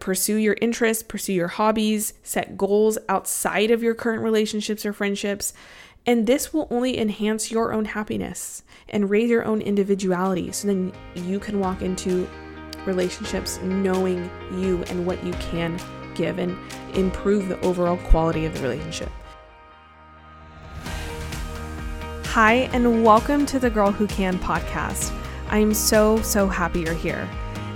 [0.00, 5.52] pursue your interests, pursue your hobbies, set goals outside of your current relationships or friendships.
[6.06, 10.92] And this will only enhance your own happiness and raise your own individuality so then
[11.14, 12.26] you can walk into
[12.86, 15.78] relationships knowing you and what you can
[16.14, 16.56] give and
[16.94, 19.10] improve the overall quality of the relationship.
[22.24, 25.14] Hi, and welcome to the Girl Who Can podcast.
[25.48, 27.28] I am so, so happy you're here.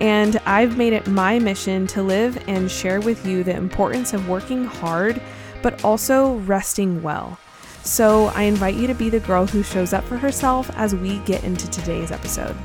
[0.00, 4.30] And I've made it my mission to live and share with you the importance of
[4.30, 5.20] working hard,
[5.62, 7.38] but also resting well.
[7.84, 11.18] So, I invite you to be the girl who shows up for herself as we
[11.20, 12.56] get into today's episode.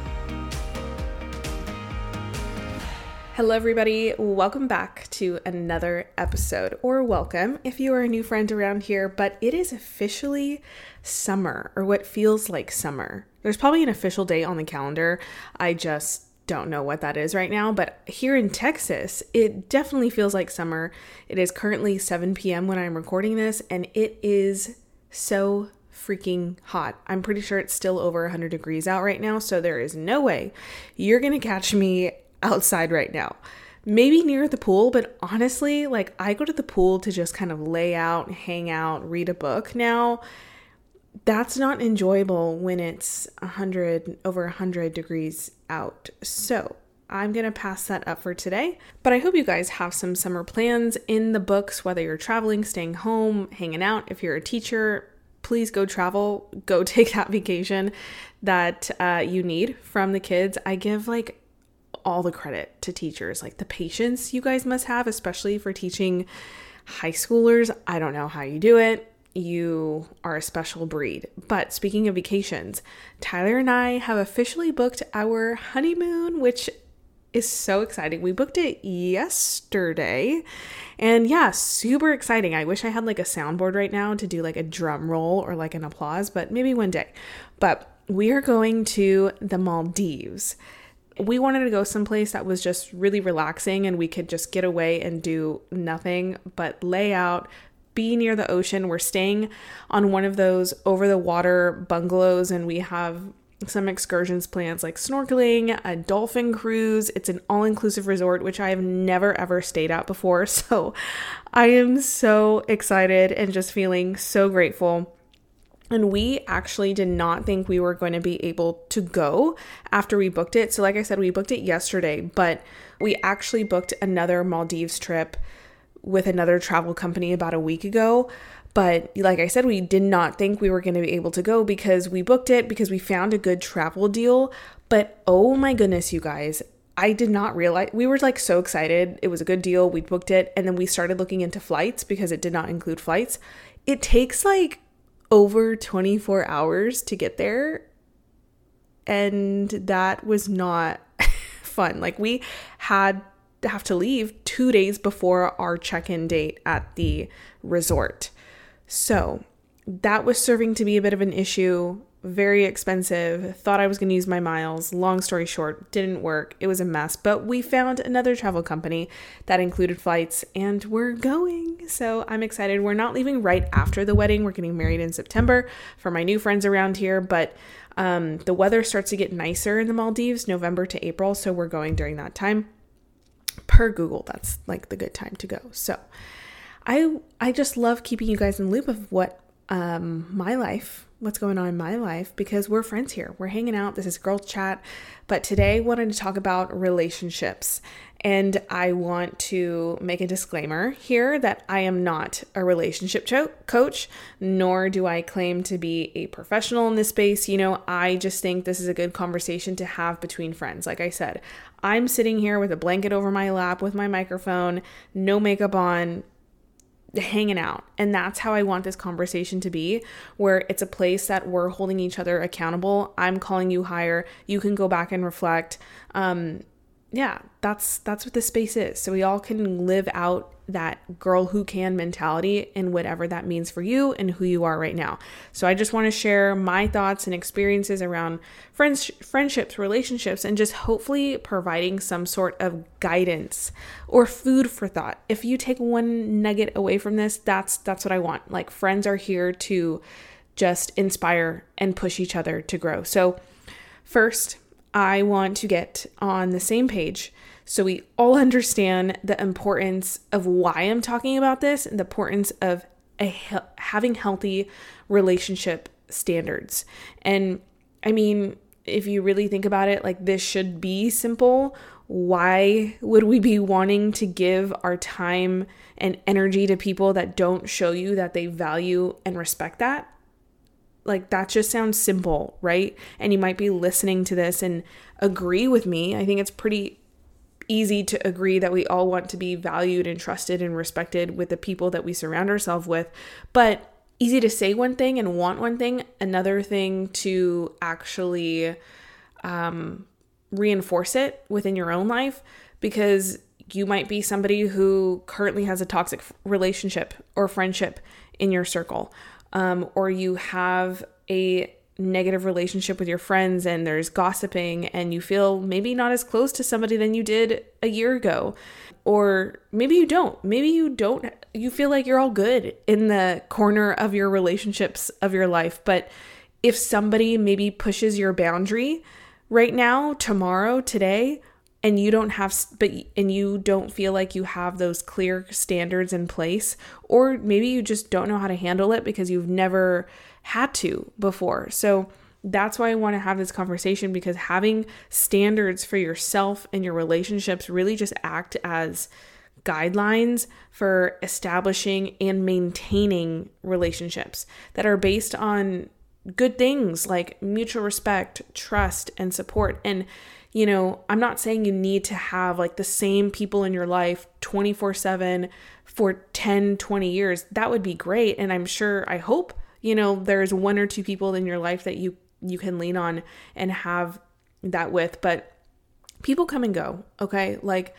[3.36, 4.14] Hello, everybody.
[4.18, 9.10] Welcome back to another episode, or welcome if you are a new friend around here.
[9.10, 10.62] But it is officially
[11.04, 13.28] summer, or what feels like summer.
[13.42, 15.20] There's probably an official date on the calendar.
[15.58, 20.10] I just don't know what that is right now, but here in Texas, it definitely
[20.10, 20.92] feels like summer.
[21.28, 22.68] It is currently 7 p.m.
[22.68, 24.78] when I'm recording this, and it is
[25.10, 27.00] so freaking hot.
[27.08, 30.22] I'm pretty sure it's still over 100 degrees out right now, so there is no
[30.22, 30.54] way
[30.96, 32.12] you're gonna catch me
[32.44, 33.36] outside right now.
[33.86, 37.52] Maybe near the pool, but honestly, like I go to the pool to just kind
[37.52, 40.22] of lay out, hang out, read a book now.
[41.24, 46.10] That's not enjoyable when it's 100 over 100 degrees out.
[46.22, 46.76] So,
[47.10, 48.80] I'm going to pass that up for today.
[49.04, 52.64] But I hope you guys have some summer plans in the books, whether you're traveling,
[52.64, 54.06] staying home, hanging out.
[54.08, 55.08] If you're a teacher,
[55.44, 57.92] please go travel, go take that vacation
[58.42, 60.58] that uh, you need from the kids.
[60.66, 61.42] I give like
[62.04, 63.42] all the credit to teachers.
[63.42, 66.26] Like the patience you guys must have, especially for teaching
[66.86, 67.76] high schoolers.
[67.88, 69.12] I don't know how you do it.
[69.36, 71.28] You are a special breed.
[71.48, 72.82] But speaking of vacations,
[73.20, 76.70] Tyler and I have officially booked our honeymoon, which
[77.34, 78.22] is so exciting.
[78.22, 80.42] We booked it yesterday.
[80.98, 82.56] And yeah, super exciting.
[82.56, 85.40] I wish I had like a soundboard right now to do like a drum roll
[85.42, 87.12] or like an applause, but maybe one day.
[87.60, 90.56] But we are going to the Maldives
[91.20, 94.64] we wanted to go someplace that was just really relaxing and we could just get
[94.64, 97.48] away and do nothing but lay out,
[97.96, 98.88] be near the ocean.
[98.88, 99.50] We're staying
[99.90, 103.22] on one of those over the water bungalows and we have
[103.66, 107.10] some excursions plans like snorkeling, a dolphin cruise.
[107.16, 110.46] It's an all inclusive resort, which I have never ever stayed at before.
[110.66, 110.94] So
[111.54, 115.16] I am so excited and just feeling so grateful
[115.90, 119.56] and we actually did not think we were going to be able to go
[119.92, 120.74] after we booked it.
[120.74, 122.64] So, like I said, we booked it yesterday, but
[123.00, 125.38] we actually booked another Maldives trip
[126.06, 128.30] with another travel company about a week ago.
[128.74, 131.42] But like I said, we did not think we were going to be able to
[131.42, 134.52] go because we booked it because we found a good travel deal.
[134.90, 136.62] But oh my goodness, you guys,
[136.98, 139.18] I did not realize we were like so excited.
[139.22, 139.90] It was a good deal.
[139.90, 143.00] We booked it and then we started looking into flights because it did not include
[143.00, 143.40] flights.
[143.86, 144.80] It takes like
[145.32, 147.86] over 24 hours to get there.
[149.08, 151.00] And that was not
[151.62, 152.00] fun.
[152.00, 152.42] Like, we
[152.80, 153.22] had
[153.68, 157.30] have to leave two days before our check in date at the
[157.64, 158.30] resort.
[158.88, 159.44] So,
[159.88, 163.56] that was serving to be a bit of an issue very expensive.
[163.56, 164.92] Thought I was going to use my miles.
[164.92, 166.56] Long story short, didn't work.
[166.60, 167.16] It was a mess.
[167.16, 169.08] But we found another travel company
[169.46, 171.88] that included flights and we're going.
[171.88, 172.82] So I'm excited.
[172.82, 174.44] We're not leaving right after the wedding.
[174.44, 177.22] We're getting married in September for my new friends around here.
[177.22, 177.56] But
[177.96, 181.36] um, the weather starts to get nicer in the Maldives, November to April.
[181.36, 182.68] So we're going during that time.
[183.76, 185.60] Per Google, that's like the good time to go.
[185.72, 186.00] So
[186.88, 189.40] I I just love keeping you guys in loop of what
[189.70, 193.34] um, my life, what's going on in my life, because we're friends here.
[193.38, 193.96] We're hanging out.
[193.96, 194.84] This is Girl Chat.
[195.28, 197.82] But today, I wanted to talk about relationships.
[198.22, 203.52] And I want to make a disclaimer here that I am not a relationship cho-
[203.68, 204.10] coach,
[204.40, 207.48] nor do I claim to be a professional in this space.
[207.48, 210.88] You know, I just think this is a good conversation to have between friends.
[210.88, 211.40] Like I said,
[211.84, 214.82] I'm sitting here with a blanket over my lap with my microphone,
[215.14, 216.24] no makeup on,
[217.18, 217.84] hanging out.
[217.98, 220.04] And that's how I want this conversation to be,
[220.38, 223.14] where it's a place that we're holding each other accountable.
[223.18, 224.26] I'm calling you higher.
[224.48, 225.78] You can go back and reflect.
[226.14, 226.62] Um,
[227.12, 229.00] yeah, that's that's what this space is.
[229.00, 233.70] So we all can live out that girl who can mentality and whatever that means
[233.70, 235.20] for you and who you are right now.
[235.52, 238.40] So I just want to share my thoughts and experiences around
[238.74, 243.72] friends friendships, relationships and just hopefully providing some sort of guidance
[244.08, 245.20] or food for thought.
[245.30, 248.52] If you take one nugget away from this, that's that's what I want.
[248.52, 250.02] Like friends are here to
[250.56, 253.04] just inspire and push each other to grow.
[253.04, 253.40] So
[254.04, 254.58] first,
[254.96, 257.32] I want to get on the same page
[257.66, 262.52] so we all understand the importance of why I'm talking about this and the importance
[262.62, 262.86] of
[263.20, 263.36] a,
[263.78, 264.70] having healthy
[265.10, 266.86] relationship standards.
[267.24, 267.60] And
[268.04, 271.76] I mean, if you really think about it, like this should be simple.
[272.06, 275.66] Why would we be wanting to give our time
[275.98, 280.08] and energy to people that don't show you that they value and respect that?
[281.06, 282.98] Like that just sounds simple, right?
[283.20, 284.84] And you might be listening to this and
[285.20, 286.16] agree with me.
[286.16, 287.00] I think it's pretty
[287.68, 291.50] easy to agree that we all want to be valued and trusted and respected with
[291.50, 293.08] the people that we surround ourselves with.
[293.54, 298.76] But easy to say one thing and want one thing, another thing to actually
[299.44, 300.06] um,
[300.52, 302.42] reinforce it within your own life
[302.80, 303.40] because
[303.72, 308.00] you might be somebody who currently has a toxic relationship or friendship
[308.38, 309.12] in your circle
[309.56, 315.22] um, or you have a negative relationship with your friends and there's gossiping and you
[315.22, 318.54] feel maybe not as close to somebody than you did a year ago
[319.06, 320.44] or maybe you don't.
[320.44, 325.10] Maybe you don't you feel like you're all good in the corner of your relationships
[325.22, 325.80] of your life.
[325.86, 326.12] But
[326.62, 329.04] if somebody maybe pushes your boundary
[329.50, 331.42] right now tomorrow today
[331.86, 336.12] and you don't have but and you don't feel like you have those clear standards
[336.12, 340.08] in place or maybe you just don't know how to handle it because you've never
[340.42, 341.70] had to before.
[341.70, 342.10] So
[342.44, 346.94] that's why I want to have this conversation because having standards for yourself and your
[346.94, 349.08] relationships really just act as
[349.64, 355.92] guidelines for establishing and maintaining relationships that are based on
[356.36, 359.80] good things like mutual respect, trust, and support.
[359.86, 360.06] And
[360.56, 363.86] you know, I'm not saying you need to have like the same people in your
[363.86, 365.50] life 24 7
[365.84, 367.46] for 10, 20 years.
[367.52, 368.38] That would be great.
[368.40, 371.84] And I'm sure, I hope, you know, there's one or two people in your life
[371.84, 373.22] that you you can lean on
[373.54, 374.22] and have
[374.64, 375.20] that with.
[375.20, 375.52] But
[376.24, 377.60] people come and go, okay?
[377.62, 377.94] Like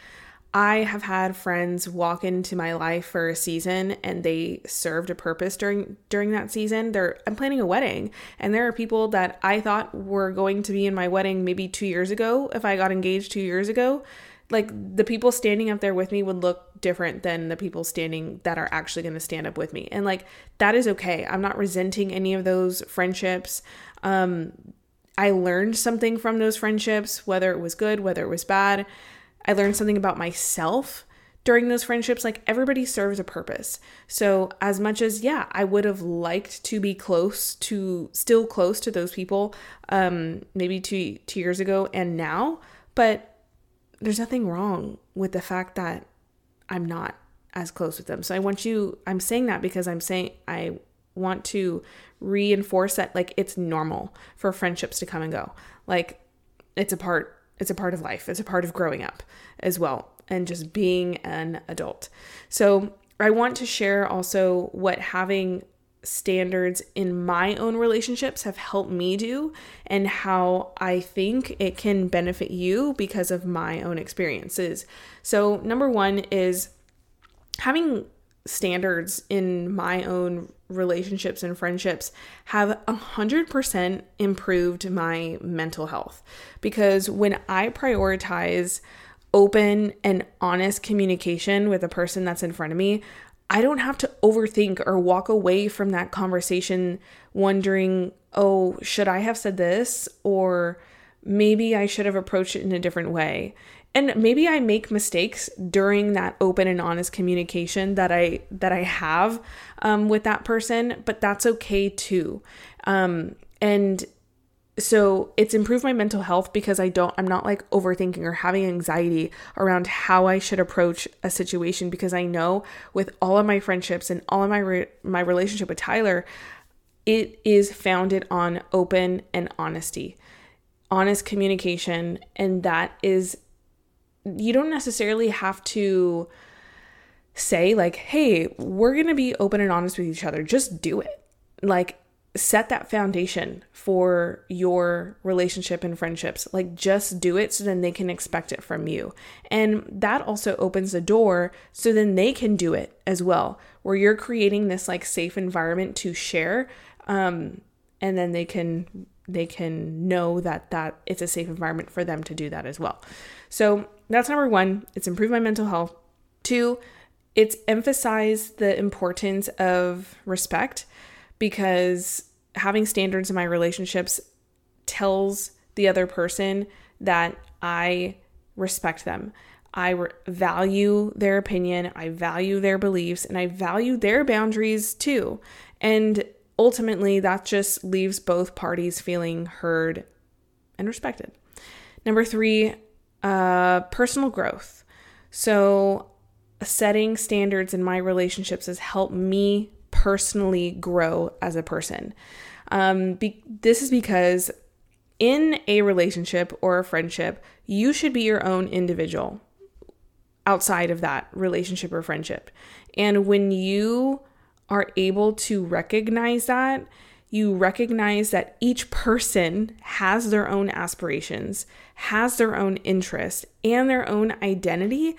[0.56, 5.14] I have had friends walk into my life for a season and they served a
[5.14, 6.92] purpose during during that season.
[6.92, 10.72] They're I'm planning a wedding and there are people that I thought were going to
[10.72, 14.02] be in my wedding maybe 2 years ago if I got engaged 2 years ago.
[14.48, 18.40] Like the people standing up there with me would look different than the people standing
[18.44, 19.88] that are actually going to stand up with me.
[19.92, 20.24] And like
[20.56, 21.26] that is okay.
[21.26, 23.60] I'm not resenting any of those friendships.
[24.02, 24.52] Um
[25.18, 28.86] I learned something from those friendships, whether it was good, whether it was bad.
[29.46, 31.04] I learned something about myself
[31.44, 32.24] during those friendships.
[32.24, 33.80] Like everybody serves a purpose.
[34.08, 38.80] So, as much as, yeah, I would have liked to be close to, still close
[38.80, 39.54] to those people,
[39.88, 42.60] um, maybe two, two years ago and now,
[42.94, 43.38] but
[44.00, 46.06] there's nothing wrong with the fact that
[46.68, 47.14] I'm not
[47.54, 48.22] as close with them.
[48.22, 50.78] So, I want you, I'm saying that because I'm saying, I
[51.14, 51.82] want to
[52.20, 55.52] reinforce that like it's normal for friendships to come and go.
[55.86, 56.20] Like
[56.76, 58.28] it's a part it's a part of life.
[58.28, 59.22] It's a part of growing up
[59.60, 62.08] as well and just being an adult.
[62.48, 65.62] So, I want to share also what having
[66.02, 69.52] standards in my own relationships have helped me do
[69.86, 74.86] and how I think it can benefit you because of my own experiences.
[75.22, 76.68] So, number 1 is
[77.58, 78.06] having
[78.46, 82.12] standards in my own relationships and friendships
[82.46, 86.22] have 100% improved my mental health
[86.60, 88.80] because when I prioritize
[89.32, 93.02] open and honest communication with a person that's in front of me,
[93.48, 96.98] I don't have to overthink or walk away from that conversation
[97.32, 100.08] wondering, oh, should I have said this?
[100.24, 100.80] Or
[101.24, 103.54] maybe I should have approached it in a different way.
[103.96, 108.82] And maybe I make mistakes during that open and honest communication that I that I
[108.82, 109.42] have
[109.80, 112.42] um, with that person, but that's okay too.
[112.84, 114.04] Um, and
[114.78, 118.66] so it's improved my mental health because I don't I'm not like overthinking or having
[118.66, 123.60] anxiety around how I should approach a situation because I know with all of my
[123.60, 126.26] friendships and all of my re- my relationship with Tyler
[127.06, 130.18] it is founded on open and honesty
[130.90, 133.38] honest communication and that is
[134.36, 136.28] you don't necessarily have to
[137.34, 140.42] say like hey we're going to be open and honest with each other.
[140.42, 141.22] Just do it.
[141.62, 141.98] Like
[142.34, 146.46] set that foundation for your relationship and friendships.
[146.52, 149.14] Like just do it so then they can expect it from you.
[149.50, 153.96] And that also opens the door so then they can do it as well where
[153.96, 156.68] you're creating this like safe environment to share
[157.06, 157.60] um
[158.00, 162.22] and then they can they can know that that it's a safe environment for them
[162.24, 163.02] to do that as well.
[163.48, 165.94] So that's number 1, it's improved my mental health.
[166.44, 166.78] 2,
[167.34, 170.86] it's emphasized the importance of respect
[171.38, 174.20] because having standards in my relationships
[174.86, 176.66] tells the other person
[177.00, 178.16] that I
[178.56, 179.32] respect them.
[179.74, 185.40] I re- value their opinion, I value their beliefs, and I value their boundaries too.
[185.82, 186.24] And
[186.58, 190.04] ultimately, that just leaves both parties feeling heard
[190.78, 191.32] and respected.
[192.06, 192.74] Number three,
[193.26, 194.84] uh, personal growth.
[195.32, 196.06] So,
[196.62, 202.14] setting standards in my relationships has helped me personally grow as a person.
[202.70, 204.52] Um, be- this is because
[205.18, 209.40] in a relationship or a friendship, you should be your own individual
[210.46, 212.50] outside of that relationship or friendship.
[212.96, 214.20] And when you
[214.68, 216.86] are able to recognize that,
[217.30, 221.66] you recognize that each person has their own aspirations,
[221.96, 225.16] has their own interest, and their own identity,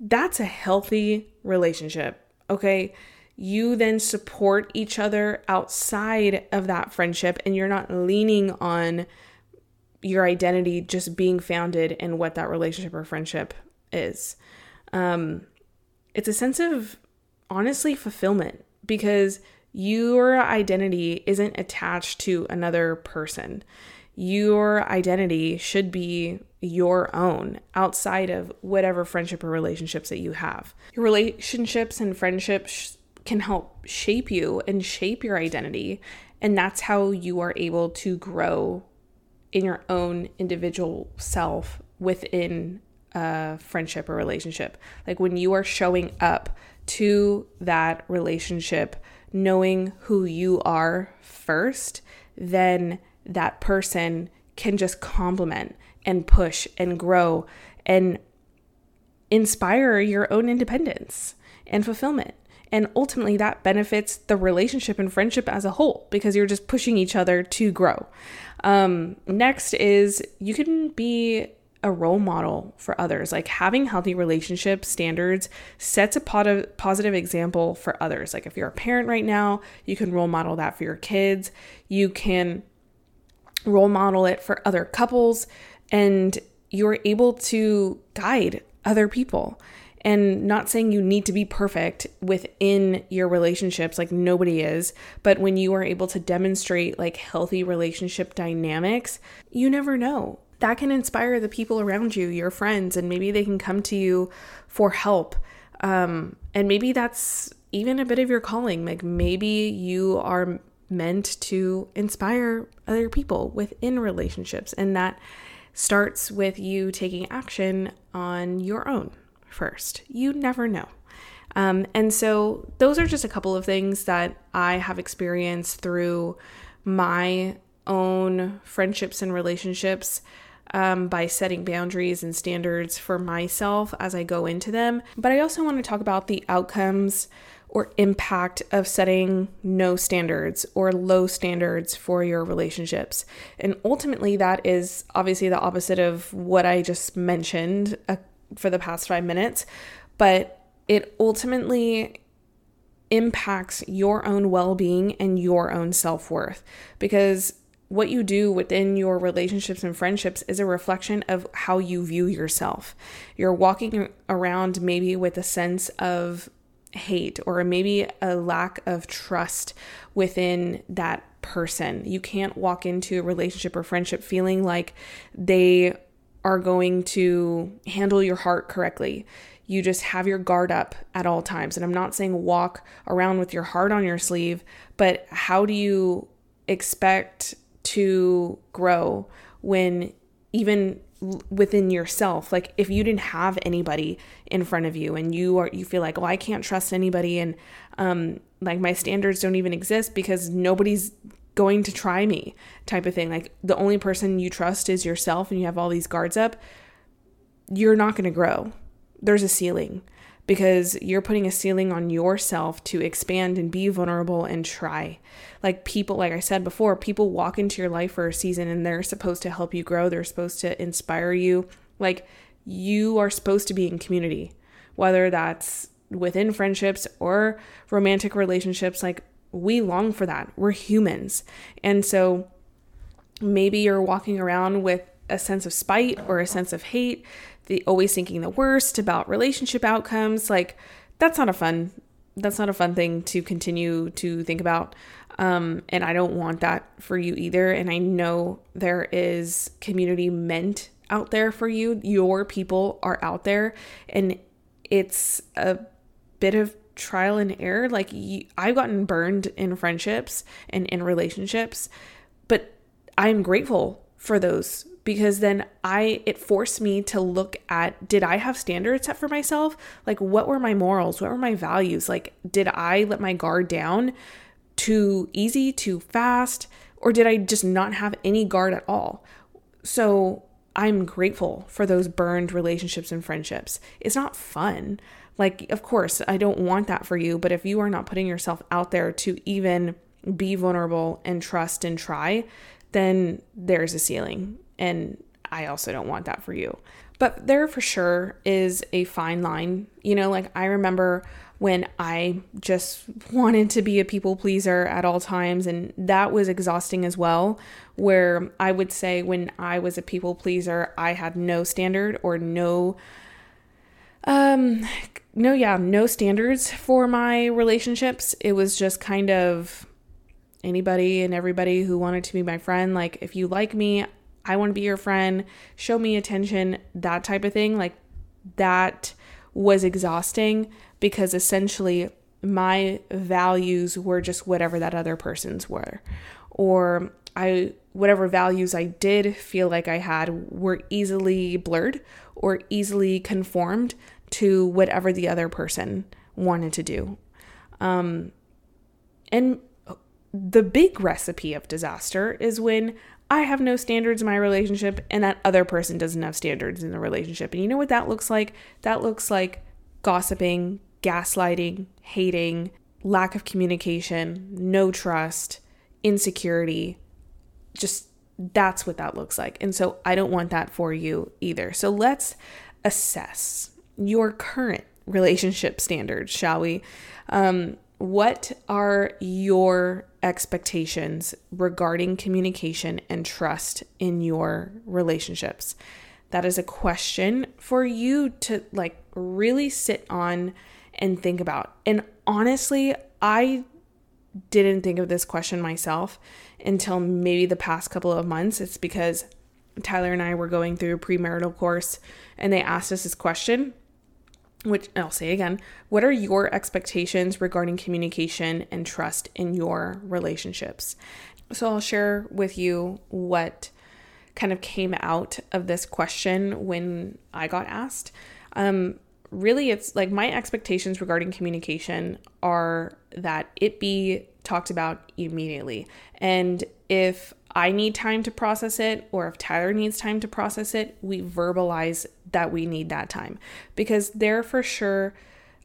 [0.00, 2.20] that's a healthy relationship.
[2.50, 2.94] Okay.
[3.36, 9.06] You then support each other outside of that friendship, and you're not leaning on
[10.00, 13.52] your identity just being founded in what that relationship or friendship
[13.92, 14.36] is.
[14.92, 15.42] Um,
[16.14, 16.96] it's a sense of
[17.50, 19.40] honestly fulfillment because
[19.72, 23.62] your identity isn't attached to another person.
[24.16, 30.74] Your identity should be your own outside of whatever friendship or relationships that you have.
[30.94, 32.96] Your relationships and friendships
[33.26, 36.00] can help shape you and shape your identity.
[36.40, 38.82] And that's how you are able to grow
[39.52, 42.80] in your own individual self within
[43.14, 44.78] a friendship or relationship.
[45.06, 46.56] Like when you are showing up
[46.86, 48.96] to that relationship,
[49.32, 52.00] knowing who you are first,
[52.36, 57.46] then that person can just complement and push and grow
[57.84, 58.18] and
[59.30, 61.34] inspire your own independence
[61.66, 62.34] and fulfillment.
[62.72, 66.96] And ultimately, that benefits the relationship and friendship as a whole because you're just pushing
[66.96, 68.06] each other to grow.
[68.64, 71.48] Um, next is you can be
[71.82, 73.30] a role model for others.
[73.30, 78.34] Like having healthy relationship standards sets a pot- positive example for others.
[78.34, 81.52] Like if you're a parent right now, you can role model that for your kids.
[81.88, 82.64] You can
[83.64, 85.46] role model it for other couples,
[85.90, 86.38] and
[86.70, 89.60] you're able to guide other people.
[90.02, 94.92] And not saying you need to be perfect within your relationships, like nobody is,
[95.24, 99.18] but when you are able to demonstrate like healthy relationship dynamics,
[99.50, 103.44] you never know that can inspire the people around you, your friends, and maybe they
[103.44, 104.30] can come to you
[104.66, 105.36] for help.
[105.80, 108.84] Um, and maybe that's even a bit of your calling.
[108.84, 115.18] Like maybe you are meant to inspire other people within relationships, and that
[115.72, 119.10] starts with you taking action on your own
[119.48, 120.02] first.
[120.08, 120.88] You never know.
[121.54, 126.36] Um, and so, those are just a couple of things that I have experienced through
[126.84, 130.20] my own friendships and relationships
[130.74, 135.02] um, by setting boundaries and standards for myself as I go into them.
[135.16, 137.28] But I also want to talk about the outcomes
[137.76, 143.26] or impact of setting no standards or low standards for your relationships.
[143.60, 148.16] And ultimately, that is obviously the opposite of what I just mentioned uh,
[148.54, 149.66] for the past five minutes,
[150.16, 152.22] but it ultimately
[153.10, 156.64] impacts your own well being and your own self worth
[156.98, 157.52] because
[157.88, 162.26] what you do within your relationships and friendships is a reflection of how you view
[162.26, 162.96] yourself.
[163.36, 166.48] You're walking around maybe with a sense of
[166.96, 169.74] hate or maybe a lack of trust
[170.14, 172.04] within that person.
[172.04, 174.94] You can't walk into a relationship or friendship feeling like
[175.34, 175.96] they
[176.44, 179.26] are going to handle your heart correctly.
[179.66, 181.76] You just have your guard up at all times.
[181.76, 184.64] And I'm not saying walk around with your heart on your sleeve,
[184.96, 186.28] but how do you
[186.68, 189.26] expect to grow
[189.60, 190.12] when
[190.52, 192.52] even within yourself.
[192.52, 196.02] Like if you didn't have anybody in front of you and you are you feel
[196.02, 197.56] like well i can't trust anybody and
[197.98, 201.12] um like my standards don't even exist because nobody's
[201.54, 202.54] going to try me
[202.84, 203.30] type of thing.
[203.30, 206.56] Like the only person you trust is yourself and you have all these guards up
[207.68, 208.72] you're not going to grow.
[209.20, 210.02] There's a ceiling
[210.46, 215.18] because you're putting a ceiling on yourself to expand and be vulnerable and try.
[215.62, 218.86] Like people, like I said before, people walk into your life for a season and
[218.86, 221.68] they're supposed to help you grow, they're supposed to inspire you.
[221.98, 222.26] Like
[222.64, 224.52] you are supposed to be in community,
[224.94, 227.58] whether that's within friendships or
[227.90, 229.02] romantic relationships.
[229.02, 230.52] Like we long for that.
[230.56, 231.42] We're humans.
[231.82, 232.48] And so
[233.40, 237.24] maybe you're walking around with a sense of spite or a sense of hate
[237.66, 240.76] the always thinking the worst about relationship outcomes like
[241.18, 241.90] that's not a fun
[242.36, 244.94] that's not a fun thing to continue to think about.
[245.38, 247.70] Um, and i don't want that for you either.
[247.70, 252.00] And i know there is community meant out there for you.
[252.02, 253.74] Your people are out there.
[254.08, 254.38] And
[254.84, 255.78] it's a
[256.40, 257.88] bit of trial and error.
[257.88, 261.88] Like you, i've gotten burned in friendships and in relationships
[262.48, 262.72] but
[263.18, 268.36] i'm grateful for those because then I it forced me to look at did I
[268.38, 269.76] have standards set for myself?
[270.04, 271.22] Like what were my morals?
[271.22, 272.08] What were my values?
[272.08, 274.12] Like did I let my guard down
[274.74, 276.66] too easy, too fast,
[276.98, 279.24] or did I just not have any guard at all?
[279.84, 280.42] So
[280.74, 283.78] I'm grateful for those burned relationships and friendships.
[284.00, 284.98] It's not fun.
[285.38, 288.26] Like, of course, I don't want that for you, but if you are not putting
[288.26, 289.94] yourself out there to even
[290.36, 292.44] be vulnerable and trust and try,
[292.92, 296.78] then there's a ceiling and I also don't want that for you.
[297.18, 299.86] But there for sure is a fine line.
[300.02, 301.22] You know, like I remember
[301.58, 306.48] when I just wanted to be a people pleaser at all times, and that was
[306.48, 307.58] exhausting as well.
[307.94, 312.36] Where I would say when I was a people pleaser, I had no standard or
[312.36, 312.96] no,
[314.24, 314.86] um,
[315.34, 318.34] no, yeah, no standards for my relationships.
[318.40, 319.86] It was just kind of
[320.62, 322.92] anybody and everybody who wanted to be my friend.
[322.92, 324.04] Like, if you like me,
[324.46, 327.76] I want to be your friend, show me attention, that type of thing.
[327.76, 327.96] Like
[328.56, 329.14] that
[329.54, 332.10] was exhausting because essentially
[332.42, 336.00] my values were just whatever that other person's were.
[336.50, 342.00] Or I whatever values I did feel like I had were easily blurred
[342.34, 343.94] or easily conformed
[344.30, 346.04] to whatever the other person
[346.34, 347.16] wanted to do.
[347.80, 348.32] Um,
[349.32, 349.58] and
[350.32, 352.94] the big recipe of disaster is when
[353.30, 356.92] I have no standards in my relationship and that other person doesn't have standards in
[356.92, 357.52] the relationship.
[357.52, 358.54] And you know what that looks like?
[358.82, 359.64] That looks like
[360.02, 362.70] gossiping, gaslighting, hating,
[363.02, 365.60] lack of communication, no trust,
[366.02, 366.98] insecurity.
[367.74, 368.08] Just
[368.38, 369.56] that's what that looks like.
[369.60, 371.72] And so I don't want that for you either.
[371.72, 372.36] So let's
[372.84, 376.82] assess your current relationship standards, shall we?
[377.28, 385.76] Um, what are your expectations regarding communication and trust in your relationships?
[386.30, 390.52] That is a question for you to like really sit on
[390.94, 391.74] and think about.
[391.86, 393.64] And honestly, I
[394.50, 396.18] didn't think of this question myself
[396.64, 398.60] until maybe the past couple of months.
[398.60, 399.24] It's because
[399.82, 401.98] Tyler and I were going through a premarital course
[402.36, 403.72] and they asked us this question
[404.64, 410.96] which I'll say again, what are your expectations regarding communication and trust in your relationships?
[411.52, 413.70] So I'll share with you what
[414.34, 418.12] kind of came out of this question when I got asked.
[418.54, 418.98] Um,
[419.30, 425.86] really, it's like my expectations regarding communication are that it be talked about immediately.
[426.14, 430.74] And if I need time to process it, or if Tyler needs time to process
[430.74, 433.38] it, we verbalize that we need that time.
[433.74, 435.14] Because there for sure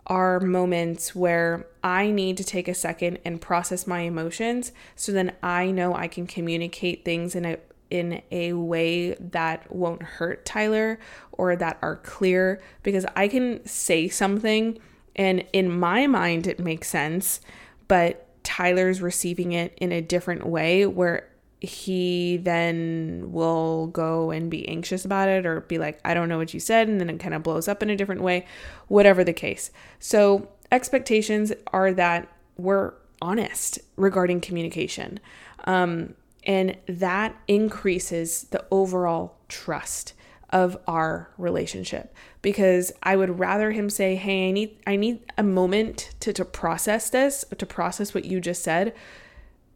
[0.08, 5.32] are moments where I need to take a second and process my emotions so then
[5.44, 7.58] I know I can communicate things in a
[7.91, 10.98] in a way that won't hurt Tyler
[11.34, 14.80] or that are clear because I can say something
[15.15, 17.41] and in my mind it makes sense,
[17.89, 21.30] but Tyler's receiving it in a different way where
[21.62, 26.38] he then will go and be anxious about it or be like, I don't know
[26.38, 26.90] what you said.
[26.90, 28.46] And then it kind of blows up in a different way,
[28.90, 29.72] whatever the case.
[30.00, 35.22] So, expectations are that we're honest regarding communication.
[35.64, 40.14] Um, and that increases the overall trust
[40.50, 45.43] of our relationship because I would rather him say, "Hey, I need I need a
[45.43, 48.93] moment to to process this, to process what you just said."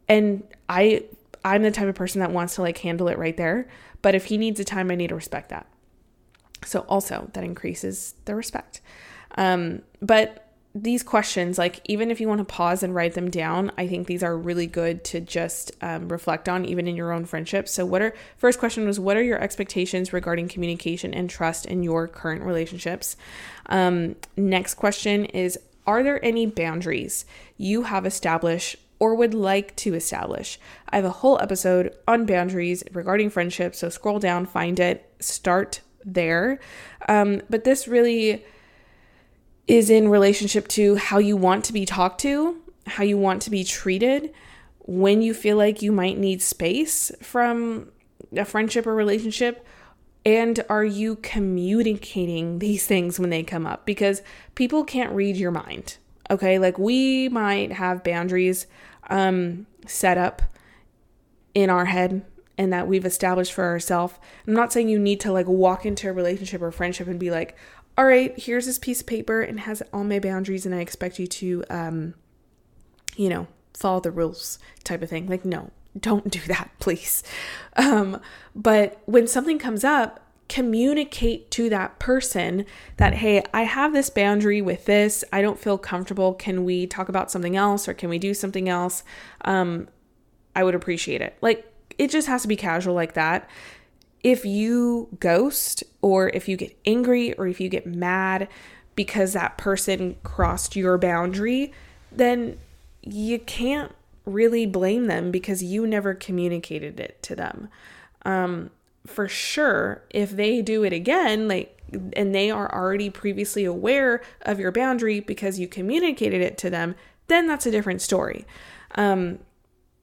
[0.08, 1.04] And I
[1.44, 3.68] I'm the type of person that wants to like handle it right there,
[4.02, 5.66] but if he needs a time, I need to respect that.
[6.64, 8.80] So also that increases the respect.
[9.36, 10.45] Um, but
[10.82, 14.06] these questions, like even if you want to pause and write them down, I think
[14.06, 17.72] these are really good to just um, reflect on, even in your own friendships.
[17.72, 21.82] So, what are first question was what are your expectations regarding communication and trust in
[21.82, 23.16] your current relationships?
[23.66, 27.24] Um, next question is Are there any boundaries
[27.56, 30.58] you have established or would like to establish?
[30.90, 35.80] I have a whole episode on boundaries regarding friendships, so scroll down, find it, start
[36.04, 36.60] there.
[37.08, 38.44] Um, but this really
[39.66, 43.50] is in relationship to how you want to be talked to, how you want to
[43.50, 44.32] be treated,
[44.80, 47.90] when you feel like you might need space from
[48.36, 49.66] a friendship or relationship.
[50.24, 53.86] And are you communicating these things when they come up?
[53.86, 54.22] Because
[54.54, 55.98] people can't read your mind.
[56.30, 56.58] Okay.
[56.58, 58.66] Like we might have boundaries
[59.08, 60.42] um, set up
[61.54, 62.24] in our head
[62.58, 64.14] and that we've established for ourselves.
[64.46, 67.30] I'm not saying you need to like walk into a relationship or friendship and be
[67.30, 67.56] like,
[67.98, 71.18] all right, here's this piece of paper and has all my boundaries, and I expect
[71.18, 72.14] you to, um,
[73.16, 75.26] you know, follow the rules type of thing.
[75.26, 77.22] Like, no, don't do that, please.
[77.76, 78.20] Um,
[78.54, 82.66] but when something comes up, communicate to that person
[82.98, 85.24] that, hey, I have this boundary with this.
[85.32, 86.34] I don't feel comfortable.
[86.34, 89.02] Can we talk about something else or can we do something else?
[89.44, 89.88] Um,
[90.54, 91.36] I would appreciate it.
[91.40, 91.66] Like,
[91.98, 93.48] it just has to be casual like that
[94.26, 98.48] if you ghost or if you get angry or if you get mad
[98.96, 101.72] because that person crossed your boundary,
[102.10, 102.58] then
[103.02, 103.92] you can't
[104.24, 107.68] really blame them because you never communicated it to them.
[108.24, 108.70] Um,
[109.06, 111.80] for sure, if they do it again, like,
[112.14, 116.96] and they are already previously aware of your boundary because you communicated it to them,
[117.28, 118.44] then that's a different story.
[118.96, 119.38] Um,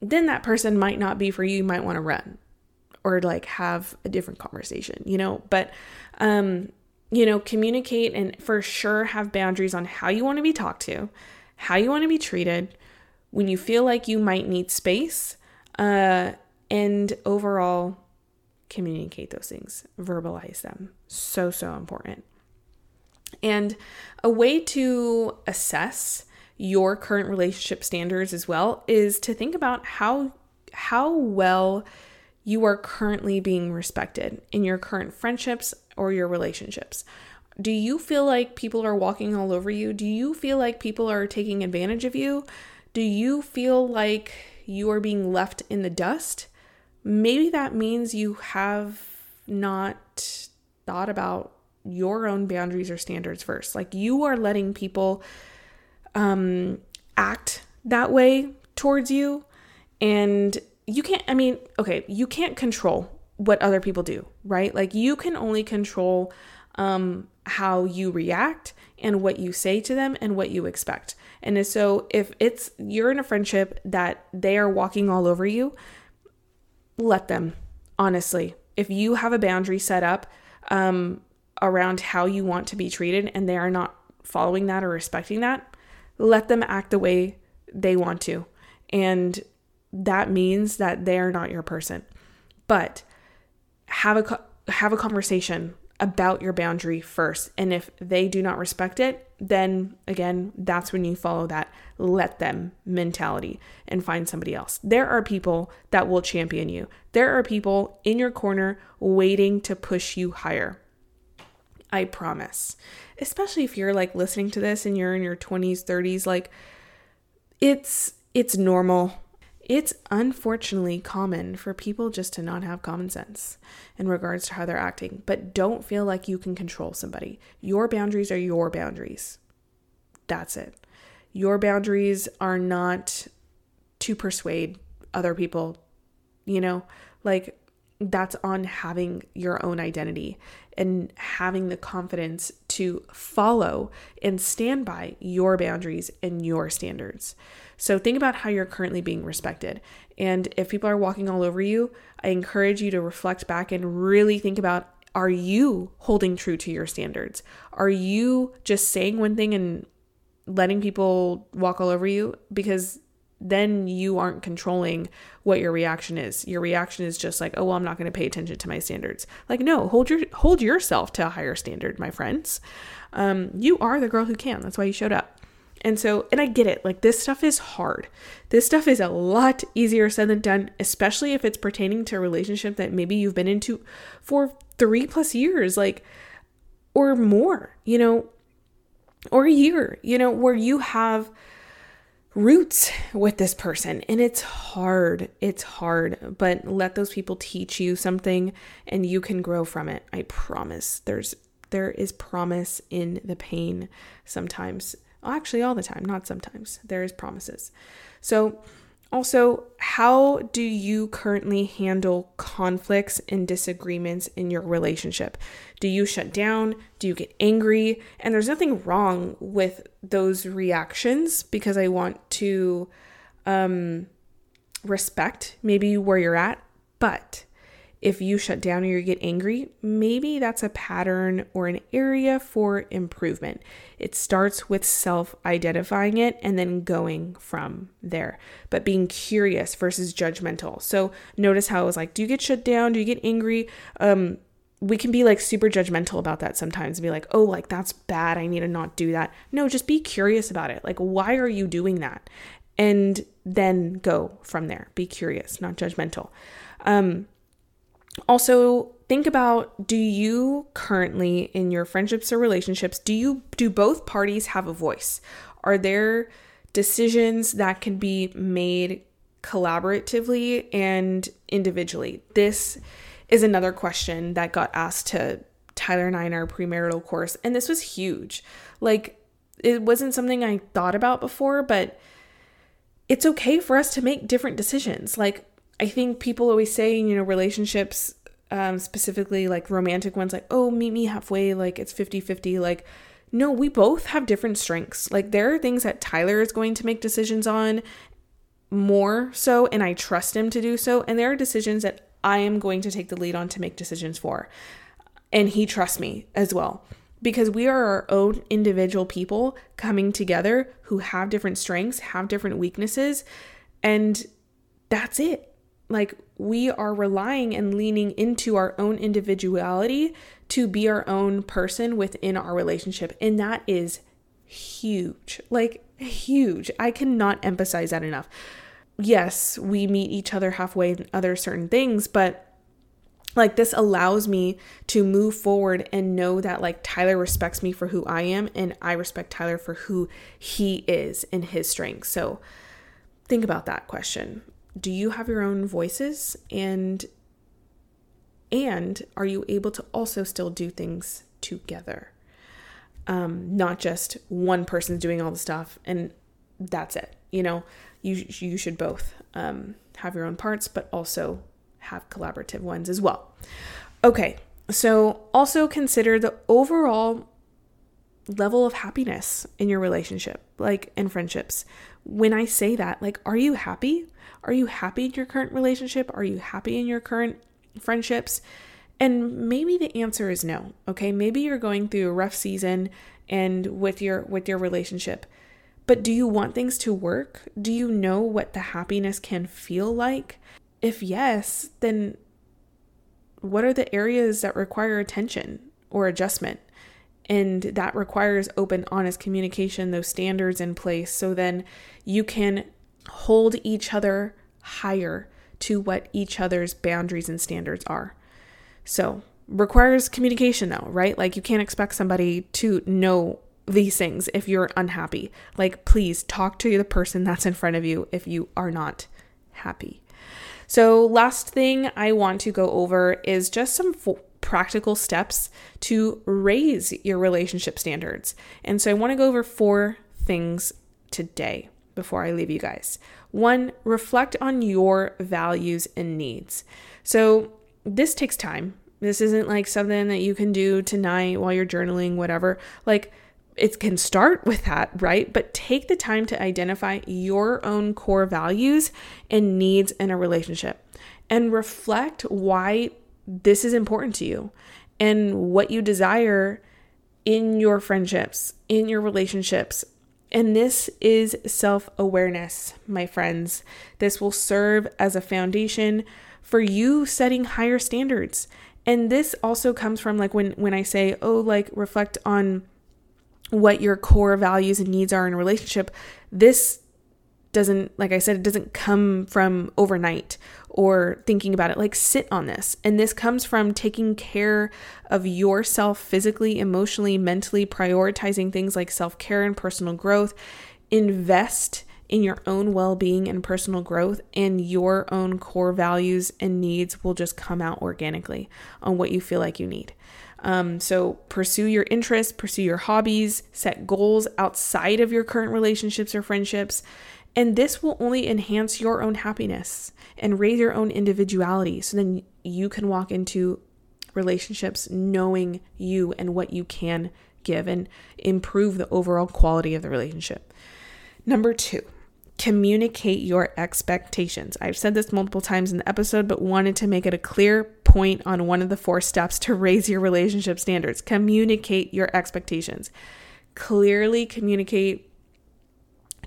[0.00, 1.58] then that person might not be for you.
[1.58, 2.38] You might want to run
[3.04, 5.70] or like have a different conversation, you know, but
[6.18, 6.70] um
[7.10, 10.82] you know, communicate and for sure have boundaries on how you want to be talked
[10.82, 11.08] to,
[11.56, 12.76] how you want to be treated,
[13.30, 15.36] when you feel like you might need space,
[15.78, 16.32] uh
[16.70, 17.98] and overall
[18.70, 20.90] communicate those things, verbalize them.
[21.06, 22.24] So so important.
[23.42, 23.76] And
[24.22, 26.24] a way to assess
[26.56, 30.32] your current relationship standards as well is to think about how
[30.72, 31.84] how well
[32.44, 37.04] you are currently being respected in your current friendships or your relationships.
[37.60, 39.92] Do you feel like people are walking all over you?
[39.92, 42.44] Do you feel like people are taking advantage of you?
[42.92, 44.32] Do you feel like
[44.66, 46.48] you are being left in the dust?
[47.02, 49.00] Maybe that means you have
[49.46, 50.48] not
[50.86, 51.52] thought about
[51.84, 53.74] your own boundaries or standards first.
[53.74, 55.22] Like you are letting people
[56.14, 56.78] um,
[57.16, 59.44] act that way towards you
[60.00, 64.74] and you can't, I mean, okay, you can't control what other people do, right?
[64.74, 66.32] Like you can only control
[66.76, 71.14] um, how you react and what you say to them and what you expect.
[71.42, 75.74] And so if it's you're in a friendship that they are walking all over you,
[76.96, 77.54] let them,
[77.98, 78.54] honestly.
[78.76, 80.26] If you have a boundary set up
[80.70, 81.20] um,
[81.60, 85.40] around how you want to be treated and they are not following that or respecting
[85.40, 85.76] that,
[86.18, 87.36] let them act the way
[87.72, 88.46] they want to.
[88.90, 89.40] And
[89.94, 92.04] that means that they're not your person.
[92.66, 93.04] But
[93.86, 97.50] have a have a conversation about your boundary first.
[97.56, 102.40] And if they do not respect it, then again, that's when you follow that let
[102.40, 104.80] them mentality and find somebody else.
[104.82, 106.88] There are people that will champion you.
[107.12, 110.80] There are people in your corner waiting to push you higher.
[111.92, 112.76] I promise.
[113.20, 116.50] Especially if you're like listening to this and you're in your 20s, 30s like
[117.60, 119.12] it's it's normal
[119.66, 123.58] it's unfortunately common for people just to not have common sense
[123.98, 127.38] in regards to how they're acting, but don't feel like you can control somebody.
[127.60, 129.38] Your boundaries are your boundaries.
[130.26, 130.74] That's it.
[131.32, 133.26] Your boundaries are not
[134.00, 134.78] to persuade
[135.14, 135.78] other people,
[136.44, 136.84] you know,
[137.22, 137.58] like
[138.00, 140.38] that's on having your own identity
[140.76, 143.90] and having the confidence to follow
[144.22, 147.36] and stand by your boundaries and your standards.
[147.76, 149.80] So think about how you're currently being respected.
[150.18, 151.90] And if people are walking all over you,
[152.22, 156.72] I encourage you to reflect back and really think about are you holding true to
[156.72, 157.42] your standards?
[157.72, 159.86] Are you just saying one thing and
[160.46, 162.34] letting people walk all over you?
[162.52, 162.98] Because
[163.44, 165.08] then you aren't controlling
[165.42, 166.48] what your reaction is.
[166.48, 168.78] Your reaction is just like, "Oh, well, I'm not going to pay attention to my
[168.78, 172.60] standards." Like, no, hold your hold yourself to a higher standard, my friends.
[173.12, 174.62] Um, you are the girl who can.
[174.62, 175.40] That's why you showed up.
[175.82, 178.08] And so, and I get it, like this stuff is hard.
[178.48, 182.20] This stuff is a lot easier said than done, especially if it's pertaining to a
[182.20, 183.84] relationship that maybe you've been into
[184.22, 186.02] for three plus years, like,
[186.94, 188.26] or more, you know,
[189.30, 191.30] or a year, you know, where you have
[192.34, 197.94] roots with this person and it's hard it's hard but let those people teach you
[197.94, 198.52] something
[198.88, 200.04] and you can grow from it.
[200.12, 201.00] I promise.
[201.04, 201.34] There's
[201.70, 203.88] there is promise in the pain
[204.24, 204.96] sometimes.
[205.24, 206.80] Actually all the time not sometimes.
[206.84, 207.70] There is promises.
[208.20, 208.62] So
[209.14, 215.38] also, how do you currently handle conflicts and disagreements in your relationship?
[215.78, 216.74] Do you shut down?
[216.98, 218.02] Do you get angry?
[218.18, 222.88] And there's nothing wrong with those reactions because I want to
[223.46, 224.08] um,
[224.82, 226.60] respect maybe where you're at.
[226.98, 227.44] But
[228.04, 232.38] if you shut down or you get angry, maybe that's a pattern or an area
[232.38, 233.62] for improvement.
[233.98, 238.38] It starts with self identifying it and then going from there,
[238.68, 240.82] but being curious versus judgmental.
[240.82, 242.92] So notice how I was like, do you get shut down?
[242.92, 243.68] Do you get angry?
[243.98, 244.36] Um,
[244.80, 247.94] we can be like super judgmental about that sometimes and be like, oh, like that's
[247.94, 248.36] bad.
[248.36, 249.32] I need to not do that.
[249.50, 250.84] No, just be curious about it.
[250.84, 252.28] Like, why are you doing that?
[252.76, 254.88] And then go from there.
[254.94, 256.28] Be curious, not judgmental.
[256.84, 257.28] Um,
[258.28, 264.06] also think about do you currently in your friendships or relationships do you do both
[264.06, 265.20] parties have a voice?
[265.62, 266.28] Are there
[266.72, 269.02] decisions that can be made
[269.42, 272.22] collaboratively and individually?
[272.34, 272.78] This
[273.28, 275.40] is another question that got asked to
[275.74, 278.44] tyler and i in our premarital course and this was huge.
[278.80, 279.20] Like
[279.58, 281.98] it wasn't something i thought about before but
[283.08, 285.18] it's okay for us to make different decisions.
[285.18, 285.46] Like
[285.80, 288.14] I think people always say, you know, relationships,
[288.50, 292.58] um, specifically like romantic ones, like, oh, meet me halfway, like it's 50 50.
[292.58, 292.86] Like,
[293.32, 295.10] no, we both have different strengths.
[295.10, 297.82] Like, there are things that Tyler is going to make decisions on
[298.70, 301.04] more so, and I trust him to do so.
[301.08, 303.76] And there are decisions that I am going to take the lead on to make
[303.76, 304.48] decisions for.
[305.32, 306.84] And he trusts me as well
[307.24, 312.58] because we are our own individual people coming together who have different strengths, have different
[312.58, 313.24] weaknesses,
[313.82, 314.26] and
[314.90, 315.53] that's it.
[315.88, 320.14] Like we are relying and leaning into our own individuality
[320.48, 323.16] to be our own person within our relationship.
[323.20, 324.00] And that is
[324.44, 325.40] huge.
[325.50, 326.70] Like huge.
[326.78, 328.28] I cannot emphasize that enough.
[328.98, 332.54] Yes, we meet each other halfway in other certain things, but
[333.36, 337.88] like this allows me to move forward and know that like Tyler respects me for
[337.88, 342.10] who I am and I respect Tyler for who he is and his strengths.
[342.10, 342.40] So
[343.26, 344.42] think about that question
[344.78, 346.36] do you have your own voices?
[346.50, 347.04] And
[348.52, 352.10] and are you able to also still do things together?
[353.06, 356.12] Um not just one person's doing all the stuff and
[356.58, 357.64] that's it you know?
[358.02, 361.40] You you should both um have your own parts but also
[361.78, 363.32] have collaborative ones as well.
[364.02, 364.36] Okay
[364.70, 367.28] so also consider the overall
[368.28, 371.64] level of happiness in your relationship like in friendships
[372.04, 374.06] when i say that like are you happy
[374.44, 376.10] are you happy in your current relationship?
[376.14, 377.42] Are you happy in your current
[377.80, 378.42] friendships?
[379.00, 380.72] And maybe the answer is no.
[380.86, 381.12] Okay?
[381.12, 382.90] Maybe you're going through a rough season
[383.28, 385.26] and with your with your relationship.
[385.86, 387.42] But do you want things to work?
[387.60, 390.38] Do you know what the happiness can feel like?
[390.80, 392.16] If yes, then
[393.40, 395.60] what are the areas that require attention
[395.90, 396.60] or adjustment?
[397.26, 401.10] And that requires open, honest communication, those standards in place.
[401.12, 401.64] So then
[402.04, 402.64] you can
[403.08, 405.28] hold each other higher
[405.60, 408.14] to what each other's boundaries and standards are.
[408.84, 411.16] So, requires communication though, right?
[411.16, 415.30] Like you can't expect somebody to know these things if you're unhappy.
[415.56, 419.06] Like please talk to the person that's in front of you if you are not
[419.52, 420.02] happy.
[420.66, 425.48] So, last thing I want to go over is just some fo- practical steps
[425.80, 428.34] to raise your relationship standards.
[428.62, 430.70] And so I want to go over four things
[431.10, 432.98] today before I leave you guys.
[433.30, 436.64] One, reflect on your values and needs.
[437.02, 437.54] So,
[437.84, 438.74] this takes time.
[439.00, 442.58] This isn't like something that you can do tonight while you're journaling, whatever.
[442.84, 443.12] Like,
[443.56, 445.32] it can start with that, right?
[445.32, 448.92] But take the time to identify your own core values
[449.30, 450.84] and needs in a relationship
[451.30, 452.90] and reflect why
[453.26, 454.50] this is important to you
[455.00, 456.62] and what you desire
[457.24, 459.84] in your friendships, in your relationships,
[460.32, 463.62] And this is self awareness, my friends.
[464.00, 466.02] This will serve as a foundation
[466.42, 468.48] for you setting higher standards.
[468.84, 472.62] And this also comes from like when when I say, "Oh, like reflect on
[473.50, 475.90] what your core values and needs are in a relationship."
[476.32, 476.80] This
[477.54, 480.36] doesn't like I said, it doesn't come from overnight
[480.68, 481.78] or thinking about it.
[481.78, 482.76] Like sit on this.
[482.84, 484.70] And this comes from taking care
[485.06, 490.34] of yourself physically, emotionally, mentally, prioritizing things like self-care and personal growth.
[490.90, 496.60] Invest in your own well being and personal growth, and your own core values and
[496.60, 498.48] needs will just come out organically
[498.82, 499.94] on what you feel like you need.
[500.40, 506.14] Um, so, pursue your interests, pursue your hobbies, set goals outside of your current relationships
[506.14, 506.82] or friendships.
[507.36, 511.80] And this will only enhance your own happiness and raise your own individuality.
[511.80, 513.60] So then you can walk into
[514.14, 517.10] relationships knowing you and what you can
[517.42, 520.52] give and improve the overall quality of the relationship.
[521.26, 521.82] Number two,
[522.38, 524.56] communicate your expectations.
[524.60, 527.64] I've said this multiple times in the episode, but wanted to make it a clear
[527.64, 531.00] point on one of the four steps to raise your relationship standards.
[531.00, 532.90] Communicate your expectations.
[533.54, 535.10] Clearly communicate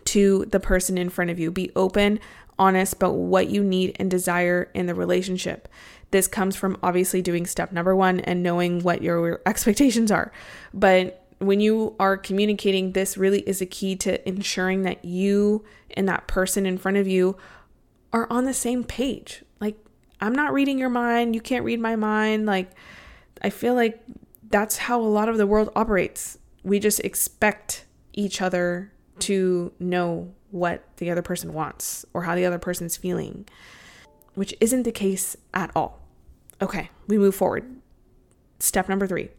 [0.07, 1.51] to the person in front of you.
[1.51, 2.19] Be open,
[2.57, 5.67] honest about what you need and desire in the relationship.
[6.11, 10.31] This comes from obviously doing step number one and knowing what your expectations are.
[10.73, 16.07] But when you are communicating, this really is a key to ensuring that you and
[16.07, 17.37] that person in front of you
[18.13, 19.43] are on the same page.
[19.59, 19.77] Like,
[20.21, 21.35] I'm not reading your mind.
[21.35, 22.45] You can't read my mind.
[22.45, 22.71] Like,
[23.41, 24.01] I feel like
[24.49, 26.39] that's how a lot of the world operates.
[26.63, 28.91] We just expect each other
[29.21, 33.47] to know what the other person wants or how the other person's feeling,
[34.35, 36.01] which isn't the case at all.
[36.61, 37.65] Okay, we move forward.
[38.59, 39.29] Step number three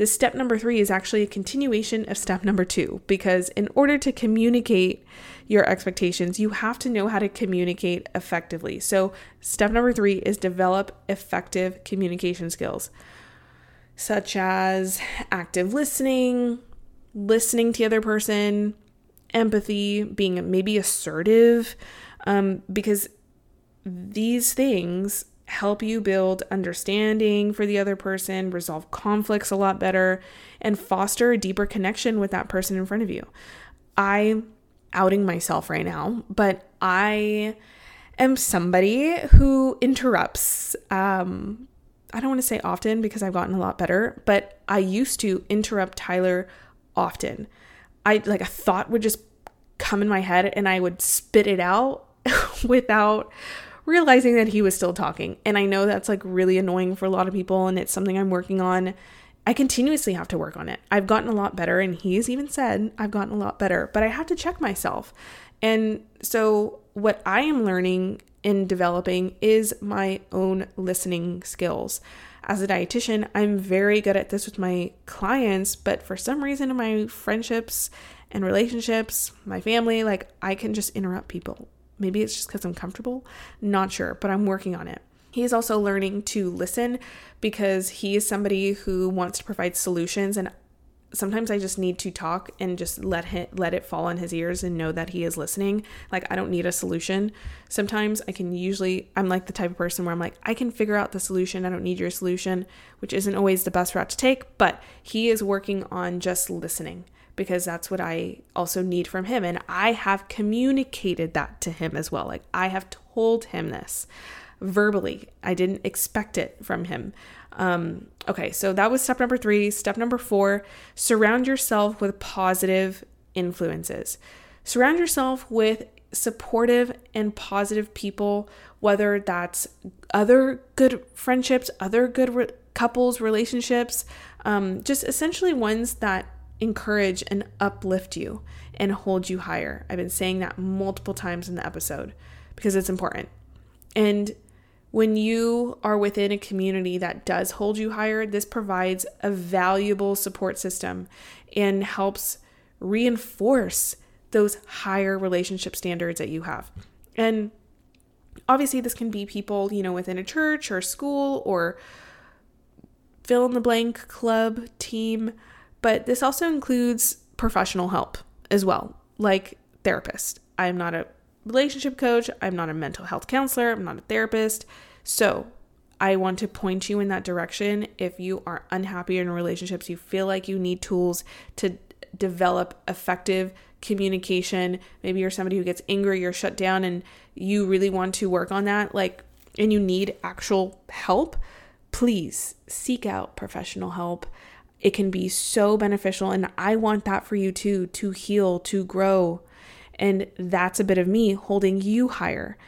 [0.00, 3.98] this step number three is actually a continuation of step number two because in order
[3.98, 5.04] to communicate
[5.46, 8.80] your expectations, you have to know how to communicate effectively.
[8.80, 12.88] So, step number three is develop effective communication skills,
[13.94, 16.60] such as active listening,
[17.14, 18.74] listening to the other person,
[19.32, 21.76] empathy, being maybe assertive,
[22.26, 23.08] um, because
[23.84, 30.20] these things help you build understanding for the other person, resolve conflicts a lot better,
[30.60, 33.26] and foster a deeper connection with that person in front of you.
[33.96, 34.42] I
[34.92, 37.56] outing myself right now, but I
[38.18, 41.68] am somebody who interrupts um
[42.12, 45.20] I don't want to say often because I've gotten a lot better, but I used
[45.20, 46.48] to interrupt Tyler
[46.96, 47.46] often.
[48.04, 49.20] I like a thought would just
[49.78, 52.06] come in my head and I would spit it out
[52.64, 53.32] without
[53.86, 55.36] realizing that he was still talking.
[55.44, 58.16] And I know that's like really annoying for a lot of people, and it's something
[58.16, 58.94] I'm working on.
[59.46, 60.80] I continuously have to work on it.
[60.90, 64.02] I've gotten a lot better, and he's even said I've gotten a lot better, but
[64.02, 65.12] I have to check myself.
[65.62, 72.00] And so, what I am learning in developing is my own listening skills.
[72.44, 76.70] As a dietitian, I'm very good at this with my clients, but for some reason
[76.70, 77.90] in my friendships
[78.30, 81.68] and relationships, my family, like I can just interrupt people
[82.00, 83.24] Maybe it's just because I'm comfortable.
[83.60, 85.02] Not sure, but I'm working on it.
[85.30, 86.98] He is also learning to listen
[87.40, 90.50] because he is somebody who wants to provide solutions and
[91.12, 94.32] sometimes I just need to talk and just let him let it fall on his
[94.32, 95.84] ears and know that he is listening.
[96.12, 97.32] Like I don't need a solution.
[97.68, 100.70] Sometimes I can usually I'm like the type of person where I'm like I can
[100.70, 101.64] figure out the solution.
[101.64, 102.66] I don't need your solution,
[103.00, 107.04] which isn't always the best route to take, but he is working on just listening
[107.36, 109.44] because that's what I also need from him.
[109.44, 112.26] And I have communicated that to him as well.
[112.26, 114.06] Like I have told him this
[114.60, 115.28] verbally.
[115.42, 117.12] I didn't expect it from him.
[117.60, 119.70] Um, okay, so that was step number three.
[119.70, 124.16] Step number four surround yourself with positive influences.
[124.64, 128.48] Surround yourself with supportive and positive people,
[128.80, 129.68] whether that's
[130.14, 134.06] other good friendships, other good re- couples, relationships,
[134.46, 136.26] um, just essentially ones that
[136.60, 138.40] encourage and uplift you
[138.76, 139.84] and hold you higher.
[139.90, 142.14] I've been saying that multiple times in the episode
[142.56, 143.28] because it's important.
[143.94, 144.32] And
[144.90, 150.16] when you are within a community that does hold you higher, this provides a valuable
[150.16, 151.06] support system
[151.56, 152.38] and helps
[152.80, 153.96] reinforce
[154.32, 156.70] those higher relationship standards that you have.
[157.16, 157.50] And
[158.48, 161.78] obviously, this can be people, you know, within a church or school or
[163.22, 165.32] fill in the blank club, team,
[165.82, 168.18] but this also includes professional help
[168.50, 170.40] as well, like therapist.
[170.58, 171.06] I'm not a
[171.50, 174.66] relationship coach, I'm not a mental health counselor, I'm not a therapist.
[175.02, 175.46] So,
[176.00, 179.98] I want to point you in that direction if you are unhappy in relationships, you
[179.98, 181.24] feel like you need tools
[181.56, 181.76] to
[182.16, 184.78] develop effective communication.
[185.02, 187.02] Maybe you're somebody who gets angry or shut down and
[187.34, 189.24] you really want to work on that, like,
[189.58, 191.36] and you need actual help,
[191.92, 194.26] please seek out professional help.
[194.80, 196.30] It can be so beneficial.
[196.30, 199.42] And I want that for you too to heal, to grow.
[200.00, 202.58] And that's a bit of me holding you higher.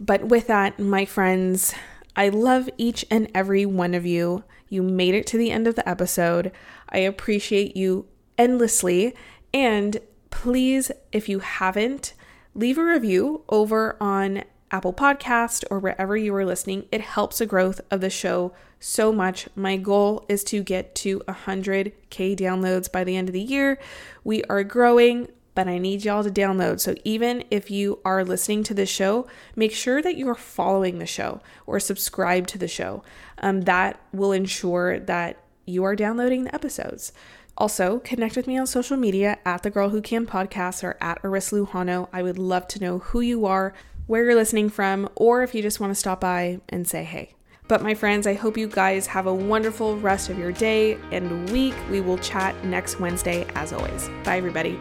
[0.00, 1.74] But with that, my friends,
[2.16, 4.42] I love each and every one of you.
[4.68, 6.50] You made it to the end of the episode.
[6.88, 8.06] I appreciate you
[8.38, 9.14] endlessly.
[9.52, 9.98] And
[10.30, 12.14] please, if you haven't,
[12.54, 16.86] leave a review over on Apple Podcast or wherever you are listening.
[16.90, 19.48] It helps the growth of the show so much.
[19.54, 23.78] My goal is to get to 100k downloads by the end of the year.
[24.24, 25.28] We are growing,
[25.68, 26.80] I need y'all to download.
[26.80, 31.06] So even if you are listening to this show, make sure that you're following the
[31.06, 33.02] show or subscribe to the show.
[33.38, 37.12] Um, that will ensure that you are downloading the episodes.
[37.56, 41.22] Also, connect with me on social media at the Girl Who Can podcast or at
[41.22, 42.08] Arissa Lujano.
[42.12, 43.74] I would love to know who you are,
[44.06, 47.34] where you're listening from, or if you just want to stop by and say hey.
[47.68, 51.48] But my friends, I hope you guys have a wonderful rest of your day and
[51.50, 51.74] week.
[51.88, 54.08] We will chat next Wednesday as always.
[54.24, 54.76] Bye, everybody.